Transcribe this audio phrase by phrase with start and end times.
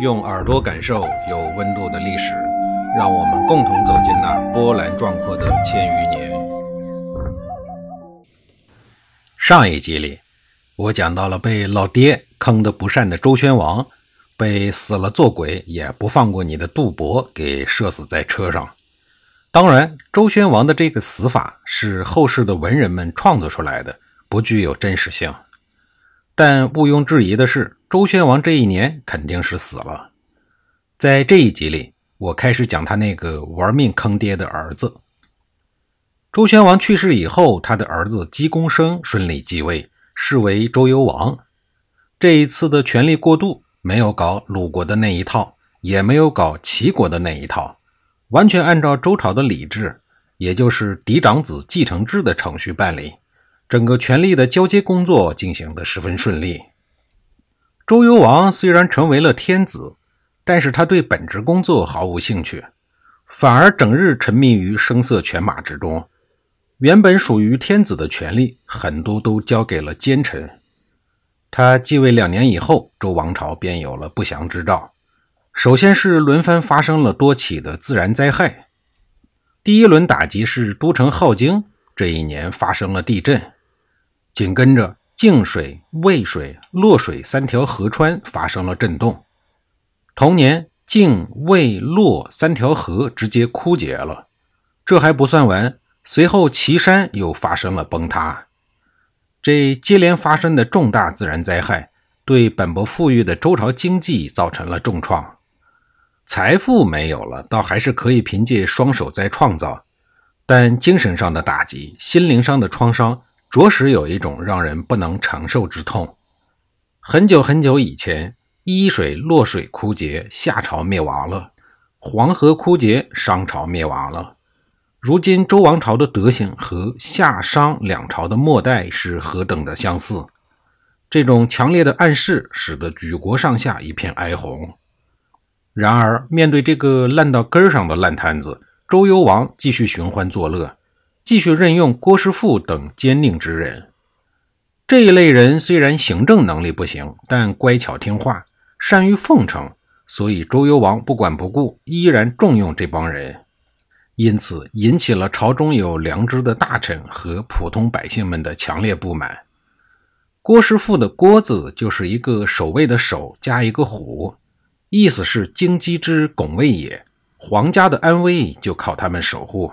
[0.00, 2.34] 用耳朵感受有温度的历史，
[2.98, 6.32] 让我们共同走进那波澜壮阔的千余年。
[9.38, 10.18] 上一集里，
[10.74, 13.86] 我讲到了被老爹坑得不善的周宣王，
[14.36, 18.68] 被死了做鬼也不放过你的杜伯给射死在车上。
[19.52, 23.96] 当然，周宣王的这个死法是后世的文人们创作出来的，
[24.28, 25.32] 不具有真实性。
[26.36, 30.10] 但毋庸置疑的是，周宣王这一年肯定是死了。
[30.96, 34.96] 在这一集里，我开始讲他那个玩命坑爹的儿子。
[36.32, 41.38] 周宣王去世以后，他的儿子姬公生顺利继位，是为周幽王。
[42.18, 47.78] 这一次的权力过渡，没有搞鲁国的那一套，也没有搞齐国的那一套，
[48.30, 50.00] 完全按照周朝的礼制，
[50.38, 53.14] 也就是嫡长子继承制的程序办理。
[53.68, 56.60] 整个权力的交接工作进行得十分顺利。
[57.86, 59.96] 周幽王虽然成为了天子，
[60.44, 62.64] 但是他对本职工作毫无兴趣，
[63.26, 66.08] 反而整日沉迷于声色犬马之中。
[66.78, 70.60] 原本属于天子的权力，很多都交给了奸臣。
[71.50, 74.92] 他继位两年以后，周王朝便有了不祥之兆。
[75.52, 78.66] 首先是轮番发生了多起的自然灾害。
[79.62, 83.40] 第一轮打击是都城镐京，这一年发生了地震。
[84.34, 89.24] 紧跟着，泾水、渭水、洛水三条河川发生了震动。
[90.16, 94.26] 同年，泾、渭、洛三条河直接枯竭了。
[94.84, 98.46] 这还不算完，随后岐山又发生了崩塌。
[99.40, 101.90] 这接连发生的重大自然灾害，
[102.24, 105.36] 对本不富裕的周朝经济造成了重创。
[106.26, 109.84] 财富没有了，倒还是可以凭借双手再创造，
[110.44, 113.22] 但精神上的打击、心灵上的创伤。
[113.54, 116.16] 着实有一种让人不能承受之痛。
[116.98, 121.52] 很久很久以前，伊水、洛水枯竭，夏朝灭亡了；
[122.00, 124.38] 黄河枯竭，商朝灭亡了。
[124.98, 130.26] 如今周王朝的德行和夏商两朝的末代是何等的相似？
[131.08, 134.76] 这种强烈的暗示使得举国上下一片哀鸿。
[135.72, 140.76] 然而，面对这个烂到根儿上的烂摊子，周幽王继续寻欢作乐。
[141.24, 143.88] 继续任用郭师傅等奸佞之人，
[144.86, 148.44] 这一类人虽然行政能力不行，但乖巧听话，
[148.78, 149.72] 善于奉承，
[150.06, 153.34] 所以周幽王不管不顾，依然重用这帮人，
[154.16, 159.38] 因此引起了朝中有良知的大臣和普通百姓们的强烈不满。
[160.42, 164.34] 郭师傅的“郭”字就是一个守卫的“守”加一个虎，
[164.90, 167.06] 意思是荆棘之拱卫也，
[167.38, 169.72] 皇家的安危就靠他们守护。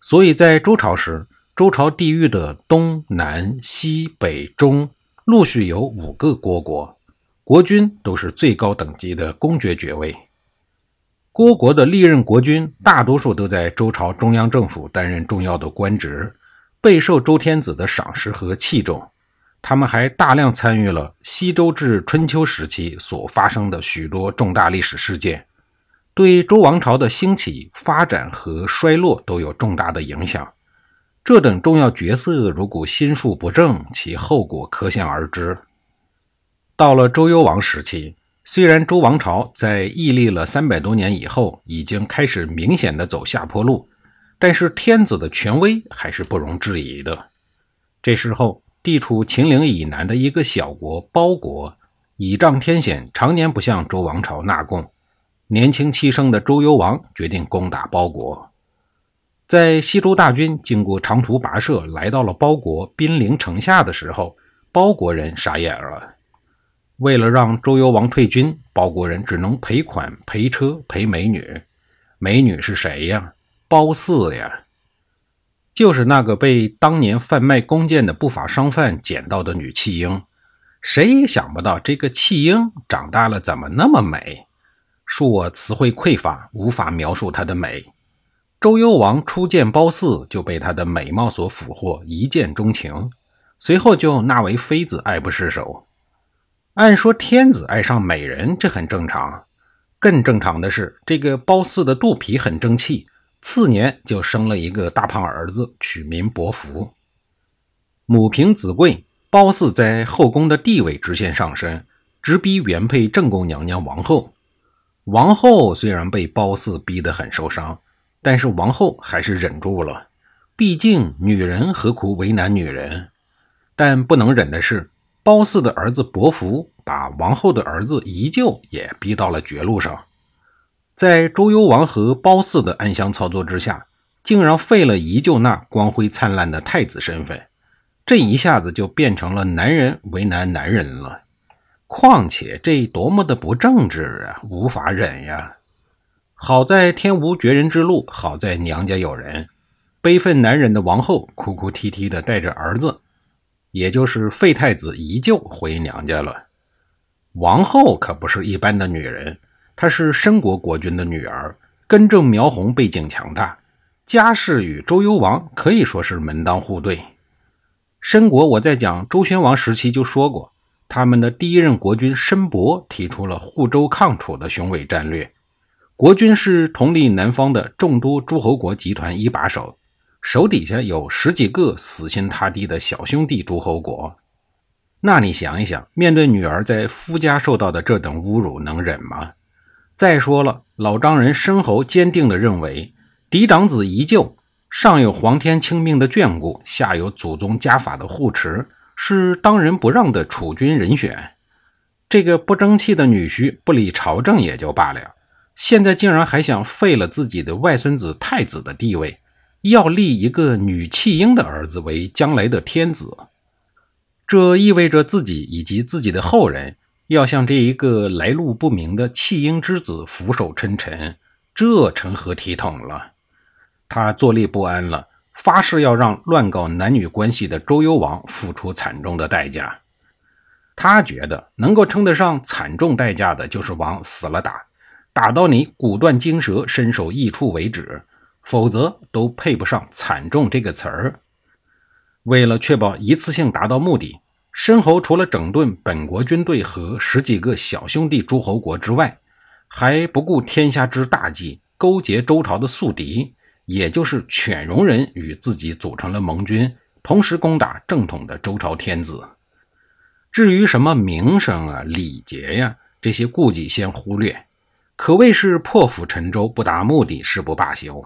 [0.00, 4.88] 所以在周朝时，周朝地域的东南西北中
[5.24, 6.98] 陆续有五个郭国，
[7.44, 10.16] 国君都是最高等级的公爵爵位。
[11.32, 16.34] 郭国的历任国君大多数都在周朝中央政府担任重要的官职，
[16.80, 19.06] 备受周天子的赏识和器重。
[19.62, 25.44] 他们还大量参与了西周至春秋时期所发生的许多重大历史事件。
[26.14, 30.52] 对周王朝的兴起、发展和衰落都有重大的影响。
[31.22, 35.56] 这等重要角色如果心术不正，其后果可想而知。
[36.76, 43.88] 到了周幽王时期，虽然周王朝在屹立了三百多年以后，已经开始明显的走下坡路，
[44.38, 47.26] 但是天子的权威还是不容置疑的。
[48.02, 51.76] 这时候，地处秦岭以南的一个小国包国，
[52.16, 54.90] 倚仗天险，常年不向周王朝纳贡。
[55.52, 58.52] 年轻气盛的周幽王决定攻打包国。
[59.48, 64.36] 在西周大军经过长途跋涉，来到了包国兵临城下的时候，
[64.70, 66.14] 包国人傻眼了。
[66.98, 71.62] 为了让周幽王退军，包国人只能赔款、赔车、赔美女。
[72.20, 73.32] 美女是谁呀？
[73.66, 74.66] 褒姒呀，
[75.74, 80.22] 就是那个被当年贩卖弓箭的不法商贩捡到的女弃婴。
[80.80, 84.46] 谁也想不到，这个弃婴长大了怎么那么美？
[85.10, 87.84] 恕我词汇匮乏，无法描述她的美。
[88.60, 93.10] 周幽王初见褒姒，就被她的美貌所俘获，一见钟情，
[93.58, 95.88] 随后就纳为妃子，爱不释手。
[96.74, 99.44] 按说天子爱上美人，这很正常。
[99.98, 103.08] 更正常的是，这个褒姒的肚皮很争气，
[103.42, 106.92] 次年就生了一个大胖儿子，取名伯服。
[108.06, 111.84] 母凭子贵，褒姒在后宫的地位直线上升，
[112.22, 114.32] 直逼原配正宫娘娘王后。
[115.04, 117.78] 王后虽然被褒姒逼得很受伤，
[118.22, 120.08] 但是王后还是忍住了。
[120.56, 123.08] 毕竟女人何苦为难女人？
[123.74, 124.90] 但不能忍的是，
[125.22, 129.98] 褒姒的儿子伯服把王后的儿子宜臼也逼到了绝路上。
[130.94, 133.86] 在周幽王和褒姒的暗箱操作之下，
[134.22, 137.40] 竟然废了宜臼那光辉灿烂的太子身份，
[138.04, 141.22] 这一下子就变成了男人为难男人了。
[141.92, 145.56] 况且这多么的不正直啊，无法忍呀！
[146.34, 149.48] 好在天无绝人之路，好在娘家有人。
[150.00, 153.00] 悲愤难忍的王后哭哭啼啼的带着儿子，
[153.72, 156.44] 也就是废太子宜臼回娘家了。
[157.32, 159.36] 王后可不是一般的女人，
[159.74, 161.56] 她是申国国君的女儿，
[161.88, 163.58] 根正苗红，背景强大，
[164.06, 167.02] 家世与周幽王可以说是门当户对。
[168.00, 170.52] 申国我在讲周宣王时期就说过，
[170.92, 175.32] 他们的第一任国君申伯提出了护周抗楚的雄伟战略，
[175.94, 179.78] 国君是统领南方的众多诸侯国集团一把手。
[180.20, 184.16] 手底下有十几个死心塌地的小兄弟诸侯国，
[185.02, 189.34] 那你想一想，面对女儿在夫家受到的这等侮辱，能忍吗？
[189.94, 192.92] 再说了，老丈人申侯坚定地认为，
[193.30, 194.36] 嫡长子依旧
[194.68, 198.68] 上有皇天亲命的眷顾，下有祖宗家法的护持，
[199.02, 201.30] 是当仁不让的储君人选。
[202.06, 205.14] 这个不争气的女婿不理朝政也就罢了，
[205.56, 209.20] 现在竟然还想废了自己的外孙子太子的地位。
[209.62, 213.16] 要立一个女弃婴的儿子为将来的天子，
[214.26, 216.76] 这意味着自己以及自己的后人
[217.06, 221.16] 要向这一个来路不明的弃婴之子俯首称臣，
[221.54, 223.12] 这成何体统了？
[223.88, 225.08] 他坐立不安了，
[225.42, 229.74] 发誓要让乱搞男女关系的周幽王付出惨重的代价。
[230.76, 234.62] 他觉得能够称得上惨重代价的，就是往死了打，
[235.14, 238.02] 打到你骨断筋折、身首异处为止。
[238.42, 241.20] 否则都配不上“惨重”这个词儿。
[242.24, 244.18] 为了确保一次性达到目的，
[244.52, 249.18] 申侯除了整顿本国军队和十几个小兄弟诸侯国之外，
[249.68, 253.34] 还不顾天下之大计，勾结周朝的宿敌，
[253.72, 256.74] 也就是犬戎人，与自己组成了盟军，
[257.04, 259.22] 同时攻打正统的周朝天子。
[260.32, 264.36] 至于什么名声啊、礼节呀这些顾忌，先忽略，
[264.96, 268.04] 可谓是破釜沉舟，不达目的誓不罢休。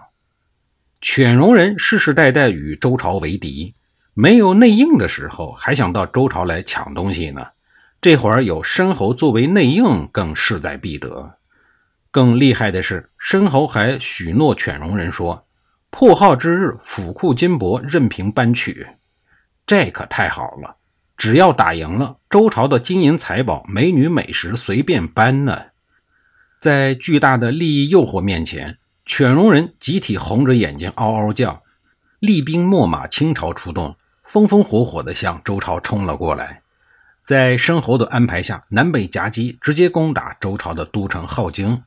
[1.00, 3.75] 犬戎人世世代代与周朝为敌，
[4.12, 7.43] 没有内应的时候，还想到周朝来抢东西呢。
[8.02, 11.38] 这会儿有申侯作为内应，更势在必得。
[12.10, 15.46] 更厉害的是，申侯还许诺犬戎人说
[15.96, 18.85] ：“破号之日，府库金帛任凭搬取。”
[19.64, 20.75] 这可太好了！
[21.17, 25.56] 只要打赢了，周朝的金银财宝、美女美食随便搬呢。
[26.58, 28.79] 在巨大的利益诱惑面前。
[29.06, 31.62] 犬戎人集体红着眼睛嗷嗷叫，
[32.19, 36.62] 厉兵秣马，倾巢出动，风风火火地向周朝冲了过来。
[37.23, 41.85] 在申侯的安排下，南北夹击，直接攻打周朝的都城镐京。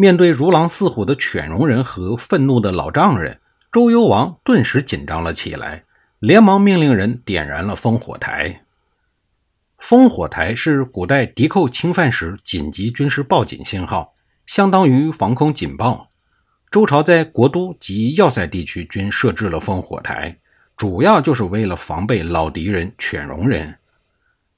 [0.00, 3.38] 面对如狼似虎的犬戎人和愤怒的老丈人，
[3.70, 5.84] 周幽王顿时紧张了起来，
[6.20, 8.62] 连忙命令人点燃了烽火台。
[9.78, 14.14] 烽火台是古代敌寇侵犯时紧急军事报警信号。
[14.46, 16.08] 相当于防空警报，
[16.70, 20.34] 周朝在国都及要塞地区均设置了烽火台，
[20.78, 23.76] 主要就是为了防备老敌人犬戎人。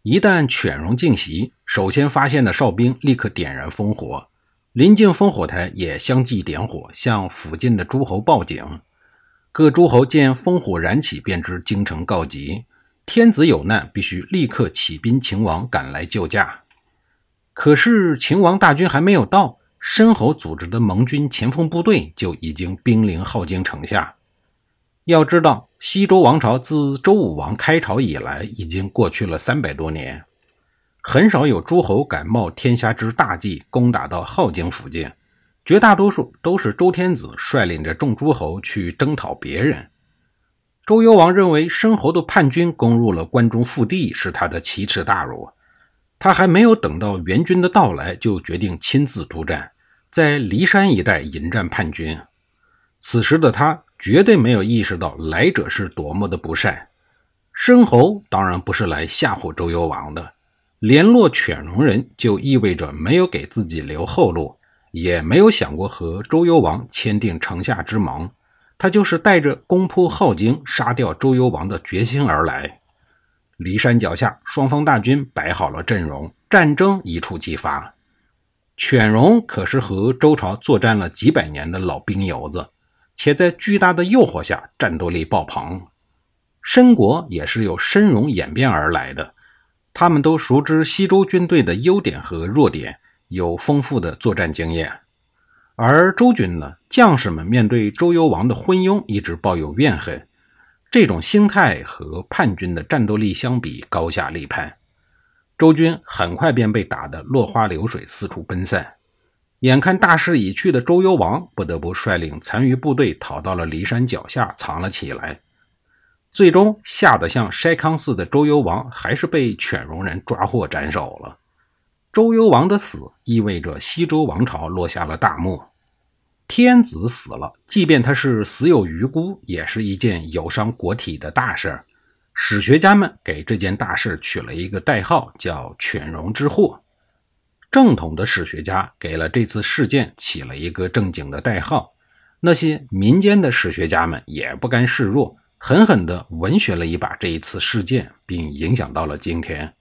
[0.02, 4.28] 一旦犬戎进袭，首先发现的哨兵立刻点燃烽火，
[4.72, 8.80] 临近烽火台也相继点火，向附近的诸侯报警。
[9.52, 12.64] 各诸侯见烽火燃起，便知京城告急，
[13.04, 16.62] 天子有难，必须立刻起兵秦王赶来救驾。
[17.52, 19.58] 可是秦王大军还没有到。
[19.78, 24.14] 申侯组织的盟军前锋部队就已经兵临镐京城下。
[25.06, 30.24] 要知道，西周王朝自周武王开朝以来，已经过去了三百多年，
[31.02, 35.10] 很少有诸侯敢冒天下之大忌攻打到镐京附近，
[35.64, 39.90] 绝大多数都是周天子率领着众诸侯去征讨别人。
[40.86, 45.48] 周幽王认为申侯的叛军攻入了关中腹地，是他的奇耻大辱。
[46.20, 49.72] 他还没有等到援军的到来，就决定亲自督战，
[50.08, 52.16] 在骊山一带迎战叛军。
[53.00, 56.88] 此时的他绝对没有意识到来者是多么的不善。
[57.52, 60.32] 申侯当然不是来吓唬周幽王的，
[60.82, 64.58] 联络犬戎人就意味着没有给自己留后路，
[64.90, 68.28] 也没有想过和周幽王签订城下之盟。
[68.78, 72.80] 他就是带着攻破镐京、杀掉周幽王的决心而来。
[73.58, 77.94] 骊山脚下，双方大军摆好了阵容，战争一触即发。
[78.76, 82.70] 犬戎可是和周朝作战了几百年的老兵油子，
[83.14, 85.86] 且在巨大的诱惑下战斗力爆棚。
[86.60, 89.34] 申国也是由申戎演变而来的，
[89.94, 94.92] 他们都熟知西周军队的优点和弱点，有丰富的作战经验。
[95.76, 100.26] 而周军呢，将士们面对周幽王的昏庸，一直抱有怨恨。
[100.90, 104.76] 这种心态和叛军的战斗力相比，高下立判。
[105.56, 108.94] 周军很快便被打得落花流水，四处奔散。
[109.60, 115.40] 眼看大势已去的周幽王，不得不率领残余部队逃到了骊山脚下藏了起来。
[116.32, 121.36] 最终，吓得像筛糠似的周幽王，还是被犬戎人抓获斩首了。
[122.10, 125.62] 周幽王的死，意味着西周王朝落下了大幕。
[126.48, 131.78] 天子死了，即便他是死有余辜，也是一件有伤国体的大事。
[132.32, 136.80] 史学家们给这件大事取了一个代号，叫“犬戎之祸”。
[137.70, 141.92] 正统的史学家给了这次事件起了一个正经的代号，
[142.40, 149.72] 那些民间的史学家们也不甘示弱，狠狠地文学了一把这一次事件，并影响到了今天。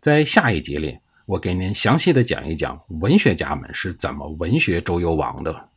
[0.00, 5.68] 在下一集里，我给您详细的讲一讲文学家们是怎么文学周幽王的。